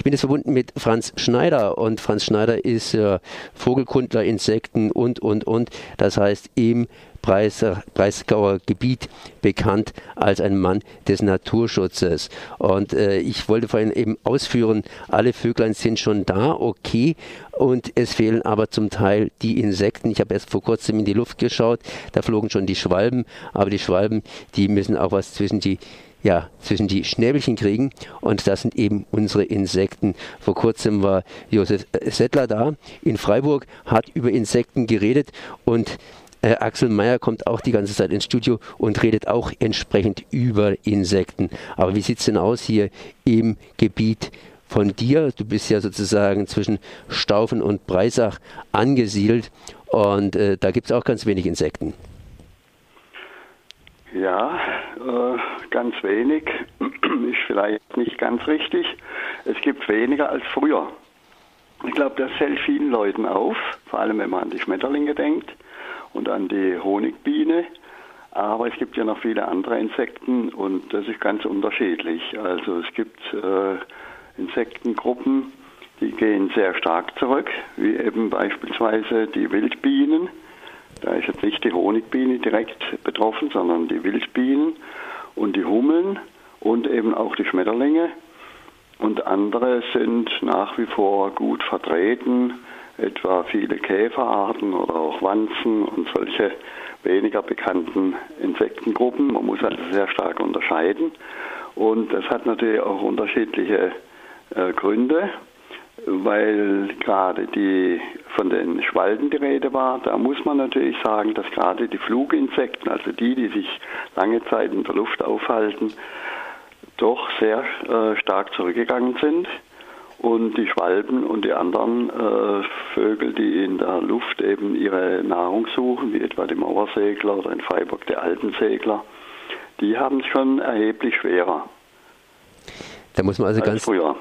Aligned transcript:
Ich 0.00 0.04
bin 0.04 0.14
jetzt 0.14 0.20
verbunden 0.20 0.54
mit 0.54 0.72
Franz 0.78 1.12
Schneider 1.16 1.76
und 1.76 2.00
Franz 2.00 2.24
Schneider 2.24 2.64
ist 2.64 2.94
äh, 2.94 3.18
Vogelkundler, 3.52 4.24
Insekten 4.24 4.90
und, 4.90 5.20
und, 5.20 5.46
und. 5.46 5.68
Das 5.98 6.16
heißt, 6.16 6.48
im 6.54 6.88
Breisgauer 7.22 8.58
Gebiet 8.66 9.08
bekannt 9.42 9.92
als 10.16 10.40
ein 10.40 10.58
Mann 10.58 10.80
des 11.08 11.22
Naturschutzes. 11.22 12.28
Und 12.58 12.92
äh, 12.92 13.18
ich 13.18 13.48
wollte 13.48 13.68
vorhin 13.68 13.92
eben 13.92 14.18
ausführen, 14.24 14.82
alle 15.08 15.32
Vöglein 15.32 15.74
sind 15.74 15.98
schon 15.98 16.26
da, 16.26 16.52
okay, 16.52 17.16
und 17.52 17.92
es 17.94 18.14
fehlen 18.14 18.42
aber 18.42 18.70
zum 18.70 18.90
Teil 18.90 19.30
die 19.42 19.60
Insekten. 19.60 20.10
Ich 20.10 20.20
habe 20.20 20.34
erst 20.34 20.50
vor 20.50 20.62
kurzem 20.62 20.98
in 21.00 21.04
die 21.04 21.12
Luft 21.12 21.38
geschaut, 21.38 21.80
da 22.12 22.22
flogen 22.22 22.50
schon 22.50 22.66
die 22.66 22.76
Schwalben, 22.76 23.24
aber 23.52 23.70
die 23.70 23.78
Schwalben, 23.78 24.22
die 24.56 24.68
müssen 24.68 24.96
auch 24.96 25.12
was 25.12 25.34
zwischen 25.34 25.60
die 25.60 25.78
ja, 26.22 26.50
zwischen 26.60 26.88
die 26.88 27.04
Schnäbelchen 27.04 27.56
kriegen 27.56 27.90
und 28.20 28.46
das 28.46 28.62
sind 28.62 28.76
eben 28.76 29.06
unsere 29.10 29.44
Insekten. 29.44 30.14
Vor 30.38 30.54
kurzem 30.54 31.02
war 31.02 31.24
Josef 31.50 31.86
Settler 32.04 32.46
da 32.46 32.74
in 33.02 33.16
Freiburg, 33.16 33.66
hat 33.86 34.08
über 34.14 34.30
Insekten 34.30 34.86
geredet 34.86 35.30
und 35.64 35.98
äh, 36.42 36.56
Axel 36.56 36.88
Meyer 36.88 37.18
kommt 37.18 37.46
auch 37.46 37.60
die 37.60 37.72
ganze 37.72 37.94
Zeit 37.94 38.12
ins 38.12 38.24
Studio 38.24 38.58
und 38.78 39.02
redet 39.02 39.28
auch 39.28 39.52
entsprechend 39.58 40.24
über 40.30 40.74
Insekten. 40.84 41.50
Aber 41.76 41.94
wie 41.94 42.00
sieht 42.00 42.18
es 42.18 42.24
denn 42.24 42.36
aus 42.36 42.62
hier 42.62 42.90
im 43.24 43.56
Gebiet 43.76 44.30
von 44.68 44.94
dir? 44.94 45.32
Du 45.36 45.44
bist 45.44 45.70
ja 45.70 45.80
sozusagen 45.80 46.46
zwischen 46.46 46.78
Staufen 47.08 47.62
und 47.62 47.86
Breisach 47.86 48.38
angesiedelt 48.72 49.50
und 49.86 50.36
äh, 50.36 50.56
da 50.58 50.70
gibt 50.70 50.86
es 50.86 50.92
auch 50.92 51.04
ganz 51.04 51.26
wenig 51.26 51.46
Insekten. 51.46 51.94
Ja, 54.12 54.58
äh, 54.96 55.38
ganz 55.70 55.94
wenig 56.02 56.44
ist 56.80 57.38
vielleicht 57.46 57.96
nicht 57.96 58.18
ganz 58.18 58.44
richtig. 58.46 58.86
Es 59.44 59.60
gibt 59.62 59.88
weniger 59.88 60.30
als 60.30 60.42
früher. 60.52 60.88
Ich 61.86 61.92
glaube, 61.92 62.16
das 62.16 62.30
fällt 62.32 62.58
vielen 62.60 62.90
Leuten 62.90 63.24
auf, 63.24 63.56
vor 63.86 64.00
allem 64.00 64.18
wenn 64.18 64.30
man 64.30 64.44
an 64.44 64.50
die 64.50 64.58
Schmetterlinge 64.58 65.14
denkt 65.14 65.50
und 66.12 66.28
an 66.28 66.48
die 66.48 66.78
Honigbiene. 66.78 67.64
Aber 68.32 68.68
es 68.68 68.74
gibt 68.78 68.96
ja 68.96 69.04
noch 69.04 69.18
viele 69.18 69.46
andere 69.48 69.78
Insekten 69.78 70.50
und 70.50 70.92
das 70.92 71.06
ist 71.08 71.20
ganz 71.20 71.44
unterschiedlich. 71.44 72.22
Also 72.38 72.78
es 72.78 72.94
gibt 72.94 73.20
äh, 73.34 73.76
Insektengruppen, 74.38 75.52
die 76.00 76.12
gehen 76.12 76.50
sehr 76.54 76.74
stark 76.76 77.18
zurück, 77.18 77.50
wie 77.76 77.96
eben 77.96 78.30
beispielsweise 78.30 79.26
die 79.26 79.50
Wildbienen. 79.50 80.28
Da 81.02 81.12
ist 81.12 81.26
jetzt 81.26 81.42
nicht 81.42 81.62
die 81.64 81.72
Honigbiene 81.72 82.38
direkt 82.38 83.02
betroffen, 83.04 83.50
sondern 83.52 83.88
die 83.88 84.02
Wildbienen 84.04 84.74
und 85.34 85.56
die 85.56 85.64
Hummeln 85.64 86.18
und 86.60 86.86
eben 86.86 87.14
auch 87.14 87.34
die 87.36 87.44
Schmetterlinge. 87.44 88.10
Und 88.98 89.26
andere 89.26 89.82
sind 89.92 90.30
nach 90.42 90.76
wie 90.78 90.86
vor 90.86 91.30
gut 91.30 91.62
vertreten 91.64 92.54
etwa 93.00 93.44
viele 93.44 93.76
Käferarten 93.76 94.74
oder 94.74 94.94
auch 94.94 95.22
Wanzen 95.22 95.84
und 95.84 96.08
solche 96.14 96.52
weniger 97.02 97.42
bekannten 97.42 98.14
Insektengruppen. 98.42 99.32
Man 99.32 99.46
muss 99.46 99.62
also 99.62 99.78
sehr 99.90 100.08
stark 100.08 100.40
unterscheiden. 100.40 101.12
Und 101.74 102.12
das 102.12 102.24
hat 102.26 102.46
natürlich 102.46 102.80
auch 102.80 103.02
unterschiedliche 103.02 103.92
äh, 104.54 104.72
Gründe, 104.72 105.30
weil 106.06 106.88
gerade 107.00 107.46
die 107.46 108.00
von 108.36 108.50
den 108.50 108.82
Schwalben 108.82 109.30
die 109.30 109.36
Rede 109.36 109.72
war. 109.72 110.00
Da 110.02 110.16
muss 110.18 110.44
man 110.44 110.58
natürlich 110.58 110.96
sagen, 111.02 111.34
dass 111.34 111.50
gerade 111.52 111.88
die 111.88 111.98
Fluginsekten, 111.98 112.90
also 112.90 113.12
die, 113.12 113.34
die 113.34 113.48
sich 113.48 113.68
lange 114.16 114.44
Zeit 114.46 114.72
in 114.72 114.84
der 114.84 114.94
Luft 114.94 115.22
aufhalten, 115.22 115.92
doch 116.96 117.30
sehr 117.38 117.64
äh, 117.88 118.16
stark 118.16 118.52
zurückgegangen 118.54 119.16
sind 119.20 119.48
und 120.20 120.54
die 120.56 120.66
Schwalben 120.66 121.24
und 121.24 121.44
die 121.44 121.52
anderen 121.52 122.10
äh, 122.10 122.62
Vögel, 122.94 123.32
die 123.32 123.64
in 123.64 123.78
der 123.78 124.00
Luft 124.02 124.40
eben 124.40 124.76
ihre 124.76 125.22
Nahrung 125.24 125.66
suchen, 125.74 126.12
wie 126.12 126.20
etwa 126.20 126.46
die 126.46 126.54
Mauersegler 126.54 127.38
oder 127.38 127.52
in 127.52 127.60
Freiburg 127.60 128.06
die 128.06 128.16
Alpensegler, 128.16 129.02
die 129.80 129.96
haben 129.96 130.20
es 130.20 130.26
schon 130.26 130.58
erheblich 130.58 131.16
schwerer. 131.16 131.68
Da 133.16 133.22
muss 133.22 133.38
man 133.38 133.48
also 133.48 133.60
ganz 133.62 133.84
früher. 133.84 134.16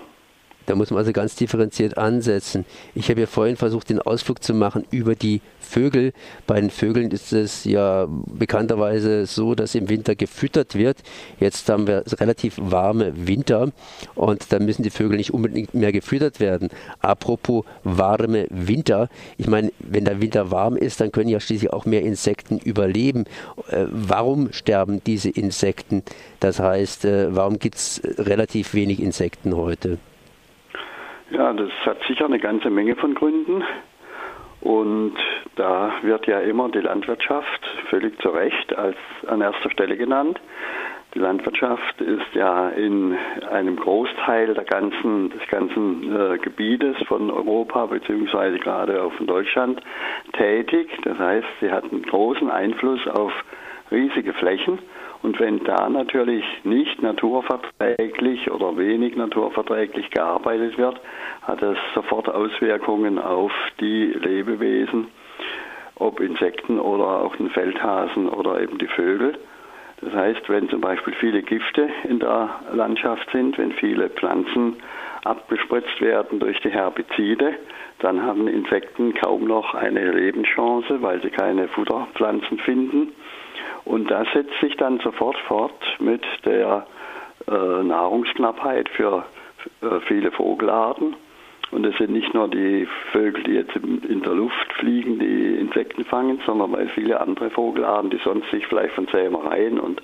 Da 0.65 0.75
muss 0.75 0.91
man 0.91 0.99
also 0.99 1.11
ganz 1.13 1.35
differenziert 1.35 1.97
ansetzen. 1.97 2.63
Ich 2.93 3.09
habe 3.09 3.21
ja 3.21 3.25
vorhin 3.25 3.55
versucht, 3.55 3.89
den 3.89 3.99
Ausflug 3.99 4.43
zu 4.43 4.53
machen 4.53 4.85
über 4.91 5.15
die 5.15 5.41
Vögel. 5.59 6.13
Bei 6.47 6.59
den 6.59 6.69
Vögeln 6.69 7.11
ist 7.11 7.33
es 7.33 7.63
ja 7.63 8.07
bekannterweise 8.07 9.25
so, 9.25 9.55
dass 9.55 9.75
im 9.75 9.89
Winter 9.89 10.15
gefüttert 10.15 10.75
wird. 10.75 10.97
Jetzt 11.39 11.69
haben 11.69 11.87
wir 11.87 12.03
relativ 12.19 12.57
warme 12.59 13.27
Winter 13.27 13.71
und 14.15 14.51
da 14.51 14.59
müssen 14.59 14.83
die 14.83 14.89
Vögel 14.89 15.17
nicht 15.17 15.33
unbedingt 15.33 15.73
mehr 15.73 15.91
gefüttert 15.91 16.39
werden. 16.39 16.69
Apropos 16.99 17.65
warme 17.83 18.47
Winter. 18.49 19.09
Ich 19.37 19.47
meine, 19.47 19.71
wenn 19.79 20.05
der 20.05 20.21
Winter 20.21 20.51
warm 20.51 20.75
ist, 20.75 21.01
dann 21.01 21.11
können 21.11 21.29
ja 21.29 21.39
schließlich 21.39 21.73
auch 21.73 21.85
mehr 21.85 22.03
Insekten 22.03 22.57
überleben. 22.57 23.25
Äh, 23.69 23.85
warum 23.89 24.53
sterben 24.53 25.01
diese 25.03 25.29
Insekten? 25.29 26.03
Das 26.39 26.59
heißt, 26.59 27.05
äh, 27.05 27.35
warum 27.35 27.59
gibt 27.59 27.75
es 27.75 28.01
relativ 28.17 28.73
wenig 28.73 28.99
Insekten 29.01 29.55
heute? 29.55 29.97
Ja, 31.31 31.53
das 31.53 31.71
hat 31.85 32.01
sicher 32.07 32.25
eine 32.25 32.39
ganze 32.39 32.69
Menge 32.69 32.95
von 32.95 33.13
Gründen. 33.13 33.63
Und 34.61 35.15
da 35.55 35.93
wird 36.01 36.27
ja 36.27 36.39
immer 36.39 36.69
die 36.69 36.81
Landwirtschaft 36.81 37.65
völlig 37.89 38.19
zu 38.19 38.29
Recht 38.29 38.75
als 38.75 38.97
an 39.27 39.41
erster 39.41 39.69
Stelle 39.69 39.95
genannt. 39.95 40.39
Die 41.15 41.19
Landwirtschaft 41.19 42.01
ist 42.01 42.35
ja 42.35 42.69
in 42.69 43.17
einem 43.49 43.77
Großteil 43.77 44.53
der 44.53 44.65
ganzen, 44.65 45.29
des 45.31 45.47
ganzen 45.47 46.15
äh, 46.15 46.37
Gebietes 46.37 46.97
von 47.07 47.31
Europa 47.31 47.87
beziehungsweise 47.87 48.59
gerade 48.59 49.01
auch 49.01 49.13
von 49.13 49.25
Deutschland 49.25 49.81
tätig. 50.33 50.89
Das 51.03 51.17
heißt, 51.17 51.47
sie 51.61 51.71
hat 51.71 51.85
einen 51.85 52.03
großen 52.03 52.51
Einfluss 52.51 53.07
auf 53.07 53.33
riesige 53.91 54.33
Flächen. 54.33 54.79
Und 55.21 55.39
wenn 55.39 55.63
da 55.63 55.89
natürlich 55.89 56.45
nicht 56.63 57.01
naturverträglich 57.01 58.49
oder 58.51 58.77
wenig 58.77 59.15
naturverträglich 59.15 60.09
gearbeitet 60.11 60.77
wird, 60.77 60.99
hat 61.41 61.61
das 61.61 61.77
sofort 61.93 62.29
Auswirkungen 62.29 63.19
auf 63.19 63.51
die 63.79 64.05
Lebewesen, 64.13 65.07
ob 65.95 66.19
Insekten 66.21 66.79
oder 66.79 67.21
auch 67.21 67.35
den 67.35 67.49
Feldhasen 67.49 68.29
oder 68.29 68.61
eben 68.61 68.77
die 68.77 68.87
Vögel. 68.87 69.37
Das 70.01 70.13
heißt, 70.13 70.47
wenn 70.47 70.69
zum 70.69 70.79
Beispiel 70.79 71.13
viele 71.19 71.41
Gifte 71.41 71.89
in 72.07 72.19
der 72.19 72.49
Landschaft 72.73 73.29
sind, 73.31 73.57
wenn 73.57 73.73
viele 73.73 74.09
Pflanzen 74.09 74.77
abbespritzt 75.25 75.99
werden 75.99 76.39
durch 76.39 76.59
die 76.61 76.69
Herbizide, 76.69 77.55
dann 77.99 78.23
haben 78.23 78.47
Insekten 78.47 79.13
kaum 79.13 79.45
noch 79.45 79.73
eine 79.75 80.11
Lebenschance, 80.11 81.01
weil 81.01 81.21
sie 81.21 81.29
keine 81.29 81.67
Futterpflanzen 81.67 82.59
finden. 82.59 83.11
Und 83.85 84.09
das 84.11 84.27
setzt 84.33 84.53
sich 84.61 84.75
dann 84.77 84.99
sofort 84.99 85.37
fort 85.47 85.81
mit 85.99 86.23
der 86.45 86.85
äh, 87.47 87.83
Nahrungsknappheit 87.83 88.89
für 88.89 89.25
äh, 89.81 89.99
viele 90.07 90.31
Vogelarten. 90.31 91.15
Und 91.71 91.85
es 91.85 91.95
sind 91.97 92.11
nicht 92.11 92.33
nur 92.33 92.47
die 92.47 92.87
Vögel, 93.11 93.43
die 93.43 93.53
jetzt 93.53 93.75
in 93.75 94.21
der 94.23 94.33
Luft 94.33 94.73
fliegen, 94.79 95.19
die 95.19 95.57
Insekten 95.59 96.03
fangen, 96.03 96.41
sondern 96.45 96.71
weil 96.71 96.87
viele 96.89 97.21
andere 97.21 97.51
Vogelarten, 97.51 98.09
die 98.09 98.19
sonst 98.23 98.49
sich 98.49 98.65
vielleicht 98.65 98.95
von 98.95 99.07
Sämereien 99.07 99.79
und 99.79 100.01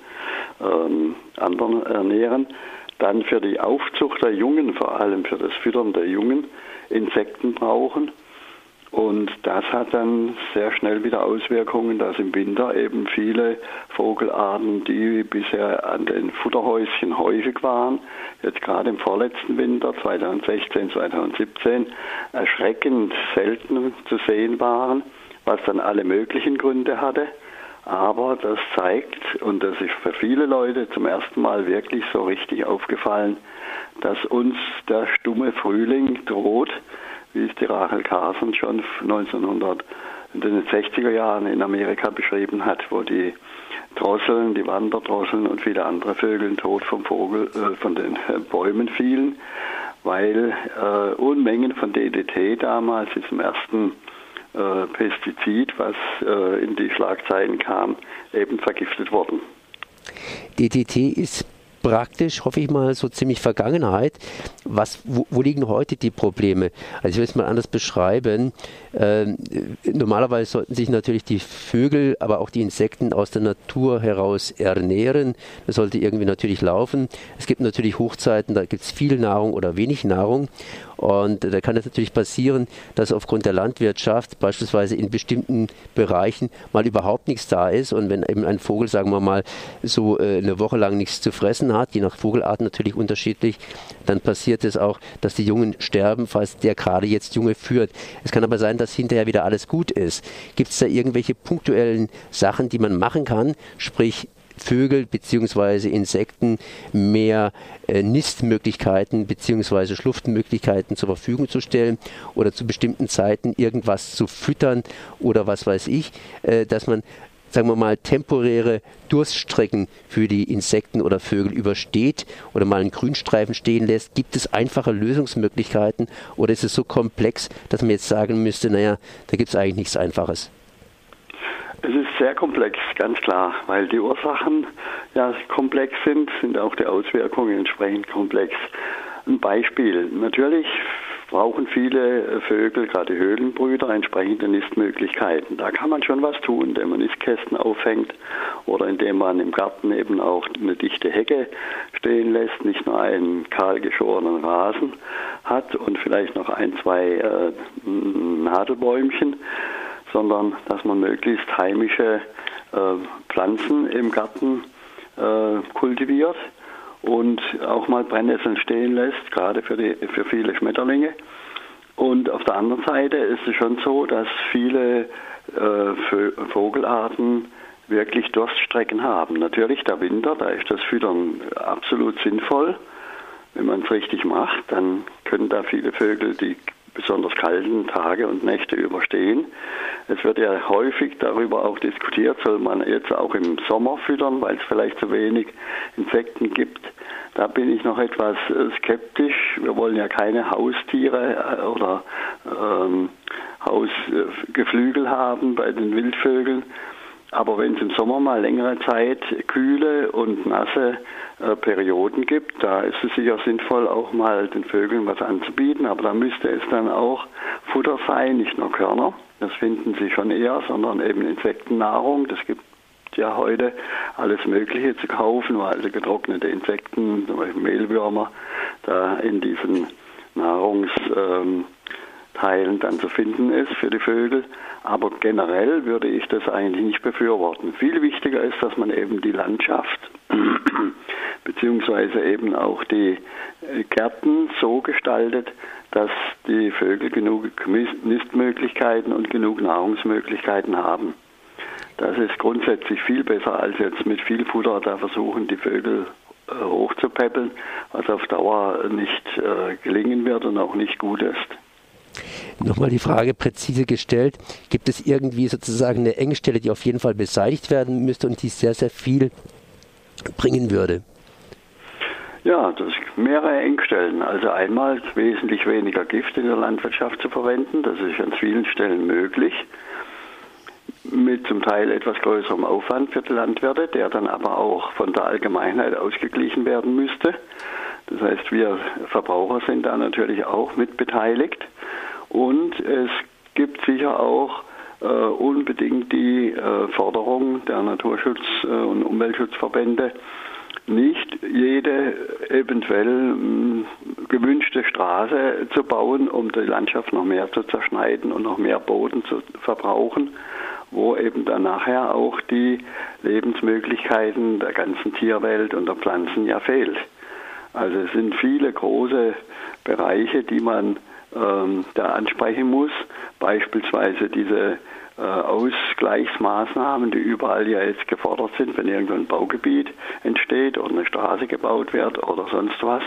ähm, 0.60 1.16
anderen 1.36 1.84
ernähren, 1.84 2.46
dann 2.98 3.24
für 3.24 3.40
die 3.40 3.58
Aufzucht 3.58 4.22
der 4.22 4.32
Jungen, 4.32 4.74
vor 4.74 5.00
allem 5.00 5.24
für 5.24 5.38
das 5.38 5.52
Füttern 5.54 5.92
der 5.92 6.06
Jungen, 6.06 6.44
Insekten 6.88 7.54
brauchen. 7.54 8.12
Und 8.96 9.30
das 9.42 9.62
hat 9.72 9.92
dann 9.92 10.38
sehr 10.54 10.72
schnell 10.72 11.04
wieder 11.04 11.22
Auswirkungen, 11.22 11.98
dass 11.98 12.18
im 12.18 12.34
Winter 12.34 12.74
eben 12.74 13.06
viele 13.08 13.58
Vogelarten, 13.90 14.84
die 14.84 15.22
bisher 15.22 15.86
an 15.86 16.06
den 16.06 16.30
Futterhäuschen 16.30 17.18
häufig 17.18 17.62
waren, 17.62 17.98
jetzt 18.42 18.62
gerade 18.62 18.88
im 18.88 18.96
vorletzten 18.96 19.58
Winter 19.58 19.92
2016, 20.00 20.92
2017 20.92 21.88
erschreckend 22.32 23.12
selten 23.34 23.92
zu 24.08 24.16
sehen 24.26 24.58
waren, 24.60 25.02
was 25.44 25.60
dann 25.66 25.78
alle 25.78 26.02
möglichen 26.02 26.56
Gründe 26.56 26.98
hatte. 26.98 27.28
Aber 27.84 28.38
das 28.40 28.58
zeigt, 28.76 29.42
und 29.42 29.62
das 29.62 29.78
ist 29.78 29.92
für 30.02 30.14
viele 30.14 30.46
Leute 30.46 30.88
zum 30.94 31.04
ersten 31.04 31.42
Mal 31.42 31.66
wirklich 31.66 32.02
so 32.14 32.24
richtig 32.24 32.64
aufgefallen, 32.64 33.36
dass 34.00 34.24
uns 34.24 34.56
der 34.88 35.06
stumme 35.18 35.52
Frühling 35.52 36.24
droht, 36.24 36.70
wie 37.32 37.44
es 37.44 37.54
die 37.56 37.66
Rachel 37.66 38.02
Carson 38.02 38.54
schon 38.54 38.82
1900 39.02 39.84
in 40.34 40.40
den 40.40 40.66
60er 40.66 41.10
Jahren 41.10 41.46
in 41.46 41.62
Amerika 41.62 42.10
beschrieben 42.10 42.64
hat, 42.64 42.84
wo 42.90 43.02
die 43.02 43.34
Drosseln, 43.94 44.54
die 44.54 44.66
Wanderdrosseln 44.66 45.46
und 45.46 45.60
viele 45.60 45.84
andere 45.84 46.14
Vögel 46.14 46.54
tot 46.56 46.84
vom 46.84 47.04
Vogel, 47.04 47.48
äh, 47.54 47.76
von 47.76 47.94
den 47.94 48.16
äh, 48.16 48.38
Bäumen 48.50 48.88
fielen, 48.88 49.36
weil 50.04 50.54
äh, 50.80 51.14
Unmengen 51.14 51.74
von 51.74 51.92
DDT 51.92 52.62
damals, 52.62 53.08
diesem 53.14 53.40
ersten 53.40 53.92
äh, 54.54 54.86
Pestizid, 54.92 55.72
was 55.78 55.96
äh, 56.22 56.62
in 56.62 56.76
die 56.76 56.90
Schlagzeilen 56.90 57.58
kam, 57.58 57.96
eben 58.32 58.58
vergiftet 58.58 59.10
wurden. 59.10 59.40
DDT 60.58 61.16
ist 61.16 61.46
praktisch, 61.88 62.44
hoffe 62.44 62.60
ich 62.60 62.68
mal, 62.68 62.94
so 62.94 63.08
ziemlich 63.08 63.40
Vergangenheit. 63.40 64.14
Was, 64.64 64.98
wo, 65.04 65.26
wo 65.30 65.42
liegen 65.42 65.68
heute 65.68 65.96
die 65.96 66.10
Probleme? 66.10 66.72
Also 66.96 67.10
ich 67.10 67.16
will 67.16 67.24
es 67.24 67.34
mal 67.36 67.46
anders 67.46 67.68
beschreiben. 67.68 68.52
Ähm, 68.92 69.36
normalerweise 69.84 70.50
sollten 70.50 70.74
sich 70.74 70.88
natürlich 70.88 71.22
die 71.22 71.38
Vögel, 71.38 72.16
aber 72.18 72.40
auch 72.40 72.50
die 72.50 72.62
Insekten 72.62 73.12
aus 73.12 73.30
der 73.30 73.42
Natur 73.42 74.00
heraus 74.00 74.50
ernähren. 74.50 75.36
Das 75.66 75.76
sollte 75.76 75.98
irgendwie 75.98 76.24
natürlich 76.24 76.60
laufen. 76.60 77.08
Es 77.38 77.46
gibt 77.46 77.60
natürlich 77.60 78.00
Hochzeiten, 78.00 78.54
da 78.54 78.64
gibt 78.64 78.82
es 78.82 78.90
viel 78.90 79.18
Nahrung 79.18 79.52
oder 79.52 79.76
wenig 79.76 80.02
Nahrung. 80.04 80.48
Und 80.96 81.44
da 81.44 81.60
kann 81.60 81.76
es 81.76 81.84
natürlich 81.84 82.12
passieren, 82.12 82.66
dass 82.94 83.12
aufgrund 83.12 83.44
der 83.44 83.52
Landwirtschaft 83.52 84.38
beispielsweise 84.38 84.96
in 84.96 85.10
bestimmten 85.10 85.68
Bereichen 85.94 86.50
mal 86.72 86.86
überhaupt 86.86 87.28
nichts 87.28 87.48
da 87.48 87.68
ist. 87.68 87.92
Und 87.92 88.08
wenn 88.08 88.22
eben 88.22 88.44
ein 88.44 88.58
Vogel, 88.58 88.88
sagen 88.88 89.10
wir 89.10 89.20
mal, 89.20 89.44
so 89.82 90.18
äh, 90.18 90.38
eine 90.38 90.58
Woche 90.58 90.76
lang 90.76 90.96
nichts 90.96 91.20
zu 91.20 91.32
fressen 91.32 91.72
hat, 91.72 91.94
je 91.94 92.00
nach 92.00 92.16
Vogelarten 92.16 92.64
natürlich 92.64 92.94
unterschiedlich, 92.94 93.58
dann 94.06 94.20
passiert 94.20 94.64
es 94.64 94.76
auch, 94.76 94.98
dass 95.20 95.34
die 95.34 95.44
Jungen 95.44 95.76
sterben, 95.78 96.26
falls 96.26 96.56
der 96.56 96.74
gerade 96.74 97.06
jetzt 97.06 97.34
Junge 97.34 97.54
führt. 97.54 97.90
Es 98.24 98.32
kann 98.32 98.44
aber 98.44 98.58
sein, 98.58 98.78
dass 98.78 98.94
hinterher 98.94 99.26
wieder 99.26 99.44
alles 99.44 99.68
gut 99.68 99.90
ist. 99.90 100.24
Gibt 100.56 100.70
es 100.70 100.78
da 100.78 100.86
irgendwelche 100.86 101.34
punktuellen 101.34 102.08
Sachen, 102.30 102.68
die 102.68 102.78
man 102.78 102.96
machen 102.96 103.24
kann? 103.24 103.54
Sprich, 103.78 104.28
Vögel 104.56 105.06
bzw. 105.06 105.88
Insekten 105.88 106.58
mehr 106.92 107.52
äh, 107.86 108.02
Nistmöglichkeiten 108.02 109.26
bzw. 109.26 109.94
Schluftmöglichkeiten 109.94 110.96
zur 110.96 111.08
Verfügung 111.08 111.48
zu 111.48 111.60
stellen 111.60 111.98
oder 112.34 112.52
zu 112.52 112.66
bestimmten 112.66 113.08
Zeiten 113.08 113.54
irgendwas 113.56 114.14
zu 114.14 114.26
füttern 114.26 114.82
oder 115.20 115.46
was 115.46 115.66
weiß 115.66 115.88
ich, 115.88 116.12
äh, 116.42 116.66
dass 116.66 116.86
man 116.86 117.02
sagen 117.50 117.68
wir 117.68 117.76
mal, 117.76 117.96
temporäre 117.96 118.82
Durststrecken 119.08 119.88
für 120.08 120.28
die 120.28 120.44
Insekten 120.52 121.00
oder 121.00 121.20
Vögel 121.20 121.52
übersteht 121.52 122.26
oder 122.54 122.64
mal 122.64 122.80
einen 122.80 122.90
Grünstreifen 122.90 123.54
stehen 123.54 123.86
lässt? 123.86 124.14
Gibt 124.14 124.36
es 124.36 124.52
einfache 124.52 124.92
Lösungsmöglichkeiten 124.92 126.08
oder 126.36 126.52
ist 126.52 126.64
es 126.64 126.74
so 126.74 126.84
komplex, 126.84 127.48
dass 127.68 127.82
man 127.82 127.90
jetzt 127.90 128.08
sagen 128.08 128.42
müsste, 128.42 128.68
naja, 128.68 128.98
da 129.28 129.36
gibt 129.36 129.48
es 129.50 129.56
eigentlich 129.56 129.76
nichts 129.76 129.96
Einfaches? 129.96 130.50
Es 131.82 131.94
ist 131.94 132.08
sehr 132.18 132.34
komplex, 132.34 132.78
ganz 132.96 133.18
klar, 133.20 133.54
weil 133.66 133.86
die 133.88 134.00
Ursachen 134.00 134.66
ja 135.14 135.34
komplex 135.48 135.94
sind, 136.04 136.30
sind 136.40 136.58
auch 136.58 136.74
die 136.74 136.86
Auswirkungen 136.86 137.58
entsprechend 137.58 138.08
komplex. 138.08 138.54
Ein 139.26 139.40
Beispiel. 139.40 140.06
Natürlich 140.06 140.66
brauchen 141.28 141.66
viele 141.66 142.40
Vögel, 142.42 142.86
gerade 142.86 143.14
Höhlenbrüder, 143.14 143.90
entsprechende 143.90 144.48
Nistmöglichkeiten. 144.48 145.56
Da 145.56 145.70
kann 145.70 145.90
man 145.90 146.02
schon 146.02 146.22
was 146.22 146.40
tun, 146.40 146.68
indem 146.68 146.90
man 146.90 147.00
Nistkästen 147.00 147.56
aufhängt 147.56 148.14
oder 148.64 148.86
indem 148.86 149.18
man 149.18 149.40
im 149.40 149.50
Garten 149.50 149.92
eben 149.92 150.20
auch 150.20 150.46
eine 150.54 150.76
dichte 150.76 151.10
Hecke 151.10 151.48
stehen 151.94 152.32
lässt, 152.32 152.64
nicht 152.64 152.86
nur 152.86 153.00
einen 153.00 153.48
kahl 153.50 153.80
geschorenen 153.80 154.44
Rasen 154.44 154.94
hat 155.44 155.74
und 155.74 155.98
vielleicht 155.98 156.36
noch 156.36 156.48
ein, 156.48 156.76
zwei 156.82 157.04
äh, 157.04 157.52
Nadelbäumchen 157.84 159.36
sondern 160.16 160.56
dass 160.70 160.82
man 160.82 161.00
möglichst 161.00 161.46
heimische 161.58 162.22
äh, 162.72 162.78
Pflanzen 163.28 163.86
im 163.90 164.10
Garten 164.10 164.64
äh, 165.18 165.60
kultiviert 165.74 166.36
und 167.02 167.42
auch 167.60 167.86
mal 167.86 168.02
Brennnesseln 168.02 168.56
stehen 168.56 168.94
lässt, 168.94 169.30
gerade 169.30 169.60
für, 169.60 169.76
die, 169.76 169.94
für 170.14 170.24
viele 170.24 170.54
Schmetterlinge. 170.54 171.12
Und 171.96 172.30
auf 172.30 172.42
der 172.44 172.56
anderen 172.56 172.82
Seite 172.84 173.18
ist 173.18 173.46
es 173.46 173.56
schon 173.56 173.76
so, 173.84 174.06
dass 174.06 174.26
viele 174.52 175.02
äh, 175.54 176.46
Vogelarten 176.50 177.52
wirklich 177.88 178.32
Durststrecken 178.32 179.02
haben. 179.02 179.34
Natürlich 179.34 179.84
der 179.84 180.00
Winter, 180.00 180.34
da 180.34 180.48
ist 180.48 180.70
das 180.70 180.82
Füttern 180.84 181.42
absolut 181.56 182.18
sinnvoll. 182.20 182.74
Wenn 183.52 183.66
man 183.66 183.82
es 183.82 183.90
richtig 183.90 184.24
macht, 184.24 184.64
dann 184.68 185.04
können 185.24 185.50
da 185.50 185.62
viele 185.62 185.92
Vögel 185.92 186.34
die 186.34 186.56
besonders 186.96 187.34
kalten 187.34 187.86
Tage 187.86 188.26
und 188.26 188.42
Nächte 188.42 188.74
überstehen. 188.74 189.46
Es 190.08 190.22
wird 190.24 190.38
ja 190.38 190.68
häufig 190.68 191.16
darüber 191.18 191.64
auch 191.64 191.78
diskutiert, 191.78 192.38
soll 192.44 192.58
man 192.58 192.86
jetzt 192.86 193.12
auch 193.12 193.34
im 193.34 193.58
Sommer 193.68 193.98
füttern, 193.98 194.40
weil 194.40 194.56
es 194.56 194.62
vielleicht 194.66 194.98
zu 194.98 195.10
wenig 195.12 195.46
Insekten 195.96 196.52
gibt. 196.54 196.80
Da 197.34 197.46
bin 197.48 197.70
ich 197.70 197.84
noch 197.84 197.98
etwas 197.98 198.36
äh, 198.48 198.74
skeptisch. 198.78 199.58
Wir 199.60 199.76
wollen 199.76 199.96
ja 199.96 200.08
keine 200.08 200.50
Haustiere 200.50 201.58
äh, 201.60 201.66
oder 201.66 202.02
ähm, 202.46 203.10
Hausgeflügel 203.68 205.08
haben 205.10 205.54
bei 205.54 205.70
den 205.70 205.94
Wildvögeln. 205.94 206.62
Aber 207.32 207.58
wenn 207.58 207.74
es 207.74 207.80
im 207.80 207.90
Sommer 207.90 208.20
mal 208.20 208.40
längere 208.40 208.78
Zeit 208.80 209.20
kühle 209.48 210.12
und 210.12 210.46
nasse 210.46 210.98
äh, 211.40 211.56
Perioden 211.56 212.24
gibt, 212.24 212.62
da 212.62 212.80
ist 212.80 212.96
es 213.02 213.14
sicher 213.14 213.38
sinnvoll, 213.44 213.88
auch 213.88 214.12
mal 214.12 214.46
den 214.48 214.64
Vögeln 214.64 215.06
was 215.06 215.20
anzubieten. 215.20 215.86
Aber 215.86 216.02
da 216.02 216.14
müsste 216.14 216.48
es 216.48 216.62
dann 216.70 216.88
auch 216.88 217.26
Futter 217.72 217.98
sein, 218.06 218.38
nicht 218.38 218.56
nur 218.56 218.70
Körner. 218.70 219.12
Das 219.40 219.52
finden 219.54 219.94
sie 219.98 220.10
schon 220.10 220.30
eher, 220.30 220.62
sondern 220.68 221.00
eben 221.00 221.26
Insektennahrung. 221.26 222.28
Das 222.28 222.38
gibt 222.46 222.62
ja 223.16 223.36
heute 223.36 223.72
alles 224.16 224.44
Mögliche 224.46 224.96
zu 224.96 225.06
kaufen, 225.06 225.60
also 225.60 225.90
getrocknete 225.90 226.48
Insekten, 226.48 227.26
zum 227.26 227.36
Beispiel 227.36 227.62
Mehlwürmer, 227.62 228.30
da 228.84 229.16
in 229.16 229.40
diesen 229.40 229.88
Nahrungs... 230.34 230.90
Ähm, 231.14 231.64
Teilen 232.36 232.78
dann 232.80 232.98
zu 232.98 233.08
finden 233.08 233.52
ist 233.52 233.72
für 233.74 233.90
die 233.90 233.98
Vögel. 233.98 234.44
Aber 234.84 235.10
generell 235.20 235.84
würde 235.84 236.08
ich 236.08 236.26
das 236.28 236.48
eigentlich 236.48 236.84
nicht 236.84 237.02
befürworten. 237.02 237.72
Viel 237.74 238.00
wichtiger 238.02 238.40
ist, 238.42 238.56
dass 238.62 238.76
man 238.76 238.90
eben 238.90 239.20
die 239.20 239.32
Landschaft 239.32 240.00
beziehungsweise 241.44 242.22
eben 242.24 242.54
auch 242.54 242.84
die 242.84 243.18
äh, 243.62 243.84
Gärten 243.90 244.50
so 244.60 244.80
gestaltet, 244.80 245.50
dass 245.92 246.10
die 246.46 246.70
Vögel 246.72 247.10
genug 247.10 247.44
Nistmöglichkeiten 247.66 249.12
und 249.12 249.30
genug 249.30 249.60
Nahrungsmöglichkeiten 249.60 250.76
haben. 250.76 251.14
Das 251.96 252.18
ist 252.18 252.38
grundsätzlich 252.38 253.00
viel 253.02 253.24
besser 253.24 253.58
als 253.58 253.78
jetzt 253.78 254.04
mit 254.04 254.20
viel 254.20 254.44
Futter 254.44 254.80
da 254.80 254.98
versuchen, 254.98 255.48
die 255.48 255.56
Vögel 255.56 256.06
äh, 256.48 256.64
hochzupäppeln, 256.64 257.50
was 257.92 258.08
auf 258.08 258.26
Dauer 258.26 258.84
nicht 258.88 259.26
äh, 259.38 259.76
gelingen 259.82 260.24
wird 260.24 260.44
und 260.44 260.58
auch 260.58 260.74
nicht 260.74 260.98
gut 260.98 261.22
ist. 261.22 261.65
Nochmal 262.64 262.90
die 262.90 262.98
Frage 262.98 263.34
präzise 263.34 263.84
gestellt, 263.84 264.38
gibt 264.70 264.88
es 264.88 265.06
irgendwie 265.06 265.48
sozusagen 265.48 266.00
eine 266.00 266.16
Engstelle, 266.16 266.60
die 266.60 266.70
auf 266.70 266.84
jeden 266.84 267.00
Fall 267.00 267.14
beseitigt 267.14 267.70
werden 267.70 268.04
müsste 268.04 268.26
und 268.26 268.42
die 268.42 268.48
sehr, 268.48 268.74
sehr 268.74 268.90
viel 268.90 269.30
bringen 270.36 270.70
würde? 270.70 271.02
Ja, 272.44 272.72
das 272.72 272.92
sind 272.92 273.18
mehrere 273.18 273.58
Engstellen. 273.60 274.22
Also 274.22 274.50
einmal 274.50 275.02
wesentlich 275.14 275.66
weniger 275.66 276.04
Gift 276.04 276.36
in 276.36 276.46
der 276.46 276.56
Landwirtschaft 276.56 277.20
zu 277.20 277.28
verwenden, 277.28 277.82
das 277.82 277.98
ist 277.98 278.20
an 278.20 278.32
vielen 278.38 278.64
Stellen 278.66 279.06
möglich 279.06 279.52
mit 281.10 281.46
zum 281.46 281.62
Teil 281.62 281.90
etwas 281.90 282.16
größerem 282.18 282.64
Aufwand 282.64 283.12
für 283.12 283.22
die 283.22 283.32
Landwirte, 283.32 283.88
der 283.88 284.08
dann 284.08 284.26
aber 284.26 284.58
auch 284.58 284.92
von 284.92 285.12
der 285.12 285.24
Allgemeinheit 285.24 285.96
ausgeglichen 285.96 286.64
werden 286.64 286.96
müsste. 286.96 287.34
Das 288.06 288.20
heißt, 288.20 288.52
wir 288.52 288.78
Verbraucher 289.08 289.60
sind 289.66 289.84
da 289.84 289.96
natürlich 289.96 290.44
auch 290.44 290.76
mit 290.76 290.96
beteiligt. 290.96 291.58
Und 292.36 292.78
es 292.80 293.08
gibt 293.54 293.82
sicher 293.86 294.20
auch 294.20 294.62
äh, 295.00 295.06
unbedingt 295.06 296.12
die 296.12 296.52
äh, 296.52 296.88
Forderung 296.88 297.64
der 297.64 297.78
Naturschutz- 297.78 298.62
äh, 298.62 298.66
und 298.66 299.04
Umweltschutzverbände, 299.04 300.12
nicht 300.86 301.38
jede 301.42 302.50
eventuell 302.50 303.06
mh, 303.06 303.36
mm, 303.36 303.86
gewünschte 304.28 304.84
Straße 304.84 305.68
zu 305.74 305.82
bauen, 305.82 306.28
um 306.28 306.52
die 306.52 306.60
Landschaft 306.60 307.10
noch 307.14 307.24
mehr 307.24 307.50
zu 307.52 307.62
zerschneiden 307.62 308.32
und 308.32 308.42
noch 308.42 308.58
mehr 308.58 308.80
Boden 308.80 309.24
zu 309.24 309.42
verbrauchen, 309.62 310.36
wo 310.90 311.16
eben 311.16 311.46
dann 311.46 311.62
nachher 311.62 312.14
auch 312.14 312.38
die 312.42 312.80
Lebensmöglichkeiten 313.22 314.60
der 314.60 314.74
ganzen 314.74 315.14
Tierwelt 315.14 315.72
und 315.72 315.86
der 315.86 315.96
Pflanzen 315.96 316.44
ja 316.44 316.60
fehlt. 316.60 316.98
Also 317.72 317.96
es 318.00 318.12
sind 318.12 318.34
viele 318.34 318.74
große 318.74 319.34
Bereiche, 319.84 320.42
die 320.42 320.60
man 320.60 320.98
ähm, 321.34 321.84
da 321.94 322.06
ansprechen 322.12 322.70
muss. 322.70 322.90
Beispielsweise 323.38 324.28
diese 324.28 324.78
äh, 325.18 325.22
Ausgleichsmaßnahmen, 325.22 327.10
die 327.10 327.18
überall 327.18 327.66
ja 327.68 327.82
jetzt 327.82 328.06
gefordert 328.08 328.50
sind, 328.58 328.76
wenn 328.76 328.88
irgendein 328.88 329.26
Baugebiet 329.26 329.88
entsteht 330.24 330.78
oder 330.78 330.90
eine 330.90 331.06
Straße 331.06 331.46
gebaut 331.46 331.92
wird 331.92 332.22
oder 332.22 332.46
sonst 332.50 332.82
was 332.82 333.02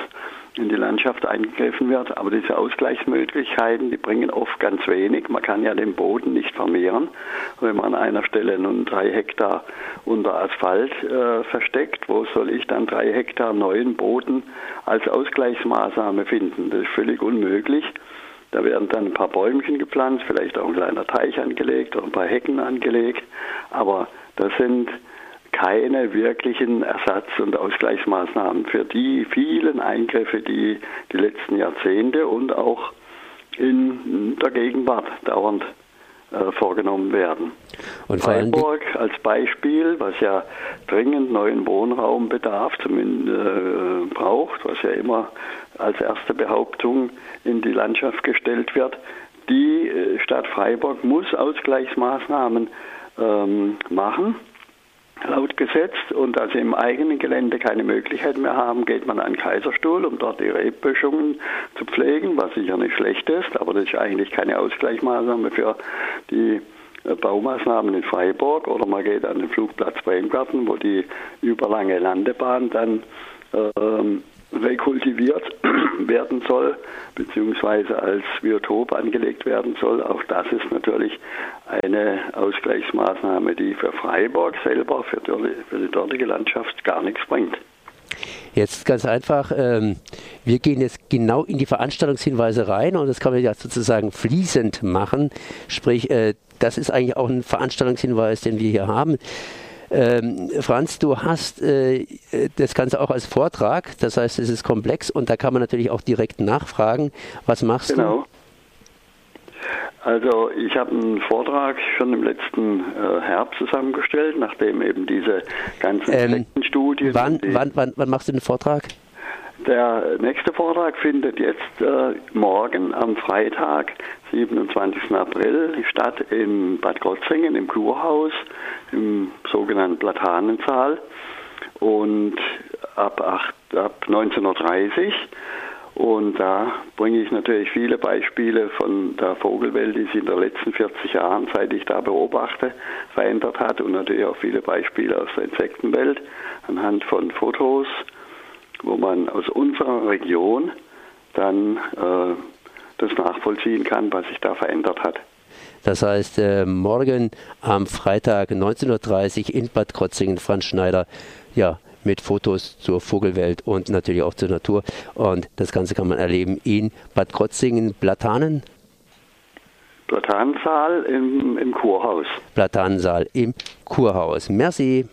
in 0.60 0.70
die 0.70 0.75
Landschaft 0.75 1.25
eingegriffen 1.25 1.89
wird. 1.89 2.18
Aber 2.18 2.32
diese 2.32 2.58
Ausgleichsmöglichkeiten, 2.58 3.89
die 3.92 3.98
bringen 3.98 4.30
oft 4.30 4.60
ganz 4.60 4.86
wenig. 4.88 5.30
Man 5.30 5.42
kann 5.42 5.63
ja 5.63 5.74
den 5.74 5.94
Boden 5.94 6.34
nicht 6.34 6.54
vermehren. 6.56 7.10
Wenn 7.62 7.75
man 7.78 7.94
an 7.94 8.01
einer 8.01 8.24
Stelle 8.24 8.58
nun 8.60 8.86
drei 8.86 9.12
Hektar 9.12 9.63
unter 10.06 10.36
Asphalt 10.42 10.92
äh, 11.04 11.44
versteckt, 11.46 12.08
wo 12.08 12.25
soll 12.34 12.50
ich 12.50 12.68
dann 12.68 12.86
drei 12.86 13.12
Hektar 13.12 13.54
neuen 13.54 13.96
Boden 13.96 14.44
als 14.86 15.08
Ausgleichsmaßnahme 15.08 16.25
finden? 16.25 16.70
Das 16.70 16.82
ist 16.82 16.89
völlig 16.89 17.22
unmöglich. 17.22 17.86
Da 18.51 18.63
werden 18.63 18.89
dann 18.89 19.08
ein 19.08 19.13
paar 19.13 19.28
Bäumchen 19.28 19.78
gepflanzt, 19.78 20.24
vielleicht 20.25 20.58
auch 20.58 20.68
ein 20.68 20.74
kleiner 20.74 21.06
Teich 21.06 21.39
angelegt 21.39 21.96
oder 21.96 22.06
ein 22.06 22.12
paar 22.12 22.25
Hecken 22.25 22.60
angelegt. 22.60 23.24
Aber 23.70 24.08
das 24.38 24.51
sind 24.58 24.89
keine 25.51 26.13
wirklichen 26.13 26.84
Ersatz- 26.84 27.39
und 27.39 27.58
Ausgleichsmaßnahmen 27.58 28.65
für 28.65 28.86
die 28.86 29.25
vielen 29.25 29.79
Eingriffe, 29.79 30.41
die 30.41 30.79
die 31.12 31.18
letzten 31.18 31.58
Jahrzehnte 31.58 32.27
und 32.27 32.56
auch 32.56 32.94
in 33.58 34.38
der 34.38 34.51
Gegenwart 34.51 35.08
dauernd 35.25 35.63
äh, 36.32 36.51
vorgenommen 36.53 37.12
werden. 37.12 37.51
Und 38.08 38.22
Freiburg 38.22 38.82
als 38.96 39.18
Beispiel, 39.24 39.96
was 40.00 40.13
ja 40.20 40.44
dringend 40.88 41.32
neuen 41.32 41.65
Wohnraum 41.65 42.29
bedarf, 42.29 42.74
zumindest 42.84 43.36
äh, 43.36 44.13
braucht, 44.13 44.63
was 44.63 44.82
ja 44.84 44.91
immer 44.91 45.32
als 45.77 46.00
erste 46.00 46.34
Behauptung 46.34 47.10
in 47.44 47.62
die 47.62 47.72
Landschaft 47.72 48.24
gestellt 48.24 48.75
wird, 48.75 48.98
die 49.50 49.89
äh, 49.89 50.20
Stadt 50.20 50.48
Freiburg 50.48 51.03
muss 51.03 51.34
Ausgleichsmaßnahmen 51.34 52.70
ähm, 53.18 53.77
machen 53.89 54.36
laut 55.28 55.58
Gesetz 55.58 55.94
und 56.14 56.38
da 56.38 56.48
sie 56.50 56.60
im 56.60 56.74
eigenen 56.74 57.20
Gelände 57.20 57.60
keine 57.60 57.84
Möglichkeit 57.84 58.38
mehr 58.38 58.56
haben, 58.56 58.86
geht 58.86 59.06
man 59.06 59.20
an 59.20 59.34
den 59.34 59.42
Kaiserstuhl, 59.42 60.06
um 60.06 60.18
dort 60.18 60.40
die 60.40 60.50
Rebböschungen 60.50 61.40
zu 61.78 61.86
pflegen, 61.86 62.38
was 62.38 62.54
sicher 62.54 62.78
nicht 62.78 62.96
schlecht 62.96 63.30
ist, 63.30 63.60
aber 63.60 63.74
das 63.74 63.86
ist 63.86 63.96
eigentlich 63.96 64.32
keine 64.32 64.60
Ausgleichsmaßnahme 64.60 65.52
für 65.52 65.76
die 66.32 66.62
äh, 67.04 67.16
Baumaßnahmen 67.16 67.94
in 67.94 68.04
Freiburg. 68.04 68.68
Oder 68.68 68.86
man 68.86 69.04
geht 69.04 69.26
an 69.26 69.40
den 69.40 69.50
Flugplatz 69.50 69.96
Weingarten, 70.06 70.68
wo 70.68 70.76
die 70.76 71.06
überlange 71.42 72.00
Landebahn 72.00 72.70
dann 72.70 73.04
ähm, 73.54 74.24
rekultiviert 74.51 75.44
werden 76.00 76.41
soll, 76.48 76.77
beziehungsweise 77.15 78.01
als 78.01 78.24
Biotop 78.41 78.94
angelegt 78.94 79.46
werden 79.46 79.75
soll. 79.79 80.01
Auch 80.01 80.24
das 80.24 80.48
ist 80.51 80.72
natürlich 80.72 81.20
eine 81.68 82.20
Ausgleichsmaßnahme, 82.34 83.56
die 83.56 83.74
für 83.75 83.91
Freiburg 83.91 84.56
selber, 84.63 85.03
für 85.03 85.22
die, 85.22 85.63
für 85.70 85.79
die 85.79 85.91
dortige 85.91 86.25
Landschaft 86.25 86.84
gar 86.84 87.01
nichts 87.01 87.22
bringt. 87.27 87.58
Jetzt 88.56 88.86
ganz 88.86 89.06
einfach, 89.06 89.51
ähm, 89.56 89.98
wir 90.44 90.60
gehen 90.60 90.82
jetzt 90.82 91.10
genau 91.10 91.44
in 91.44 91.60
die 91.60 91.68
Veranstaltungshinweise 91.68 92.68
rein 92.68 92.98
und 92.98 93.08
das 93.08 93.20
kann 93.20 93.34
man 93.34 93.41
ja 93.41 93.53
sozusagen 93.53 94.12
fließend 94.12 94.82
machen. 94.82 95.29
Sprich, 95.68 96.10
äh, 96.10 96.34
das 96.58 96.77
ist 96.77 96.89
eigentlich 96.91 97.15
auch 97.15 97.29
ein 97.29 97.44
Veranstaltungshinweis, 97.44 98.41
den 98.41 98.60
wir 98.60 98.70
hier 98.70 98.88
haben. 98.88 99.18
Ähm, 99.91 100.50
Franz, 100.62 101.00
du 101.00 101.17
hast 101.17 101.62
äh, 101.62 102.05
das 102.58 102.75
Ganze 102.75 103.01
auch 103.01 103.10
als 103.10 103.25
Vortrag, 103.25 103.98
das 104.00 104.17
heißt, 104.17 104.39
es 104.39 104.50
ist 104.50 104.63
komplex 104.63 105.10
und 105.10 105.29
da 105.29 105.38
kann 105.38 105.53
man 105.53 105.62
natürlich 105.62 105.89
auch 105.89 106.01
direkt 106.01 106.39
nachfragen. 106.39 107.12
Was 107.46 107.63
machst 107.63 107.96
genau. 107.96 108.17
du? 108.17 108.25
Also 110.01 110.50
ich 110.51 110.75
habe 110.75 110.91
einen 110.91 111.22
Vortrag 111.22 111.75
schon 111.98 112.13
im 112.13 112.24
letzten 112.24 112.79
äh, 112.79 113.22
Herbst 113.22 113.58
zusammengestellt, 113.60 114.38
nachdem 114.39 114.81
eben 114.81 115.05
diese 115.05 115.43
ganzen 115.79 116.13
ähm, 116.13 116.46
Studien. 116.62 117.13
Wann, 117.13 117.39
wann, 117.48 117.72
wann, 117.74 117.93
wann 117.96 118.10
machst 118.10 118.27
du 118.27 118.31
den 118.31 118.41
Vortrag? 118.41 118.84
Der 119.68 120.18
nächste 120.20 120.54
Vortrag 120.54 120.96
findet 120.98 121.38
jetzt 121.38 121.82
äh, 121.82 122.16
morgen 122.34 122.94
am 122.94 123.18
Freitag, 123.18 123.92
27. 124.32 125.12
April, 125.12 125.84
statt 125.89 126.22
in 126.32 126.80
Bad 126.80 127.01
Gottzingen 127.01 127.56
im 127.56 127.68
Kurhaus 127.68 128.32
im 128.94 129.32
sogenannten 129.51 129.98
Platanensaal 129.98 131.00
und 131.80 132.38
ab, 132.96 133.20
8, 133.20 133.75
ab 133.75 134.04
1930. 134.08 135.13
Und 135.96 136.39
da 136.39 136.72
bringe 136.96 137.22
ich 137.22 137.30
natürlich 137.30 137.70
viele 137.72 137.98
Beispiele 137.98 138.70
von 138.70 139.18
der 139.18 139.36
Vogelwelt, 139.36 139.94
die 139.94 140.04
sich 140.04 140.16
in 140.16 140.25
den 140.25 140.39
letzten 140.39 140.72
40 140.72 141.13
Jahren, 141.13 141.50
seit 141.54 141.74
ich 141.74 141.84
da 141.84 142.00
beobachte, 142.00 142.74
verändert 143.13 143.60
hat 143.60 143.82
und 143.82 143.92
natürlich 143.92 144.24
auch 144.24 144.38
viele 144.38 144.62
Beispiele 144.62 145.22
aus 145.22 145.28
der 145.36 145.46
Insektenwelt 145.46 146.22
anhand 146.68 147.04
von 147.04 147.32
Fotos 147.32 147.88
wo 148.84 148.98
man 148.98 149.30
aus 149.30 149.48
unserer 149.50 150.08
Region 150.08 150.72
dann 151.34 151.78
äh, 151.78 152.36
das 152.98 153.12
nachvollziehen 153.18 153.84
kann, 153.84 154.12
was 154.12 154.28
sich 154.28 154.40
da 154.40 154.56
verändert 154.56 155.00
hat. 155.00 155.20
Das 155.84 156.04
heißt, 156.04 156.40
äh, 156.40 156.66
morgen 156.66 157.32
am 157.62 157.86
Freitag 157.86 158.52
19.30 158.52 159.50
Uhr 159.50 159.56
in 159.56 159.70
Bad 159.70 159.94
Krotzingen, 159.94 160.38
Franz 160.38 160.66
Schneider, 160.66 161.08
ja, 161.56 161.80
mit 162.04 162.22
Fotos 162.22 162.78
zur 162.80 163.02
Vogelwelt 163.02 163.62
und 163.66 163.90
natürlich 163.90 164.22
auch 164.22 164.34
zur 164.34 164.50
Natur. 164.50 164.84
Und 165.16 165.50
das 165.56 165.72
Ganze 165.72 165.96
kann 165.96 166.08
man 166.08 166.18
erleben 166.18 166.60
in 166.64 166.92
Bad 167.16 167.34
Krotzingen, 167.34 167.94
Platanen. 167.94 168.64
Platanensaal 170.08 171.04
im, 171.04 171.58
im 171.58 171.72
Kurhaus. 171.72 172.26
Platanensaal 172.56 173.28
im 173.34 173.54
Kurhaus. 173.86 174.50
Merci. 174.50 175.06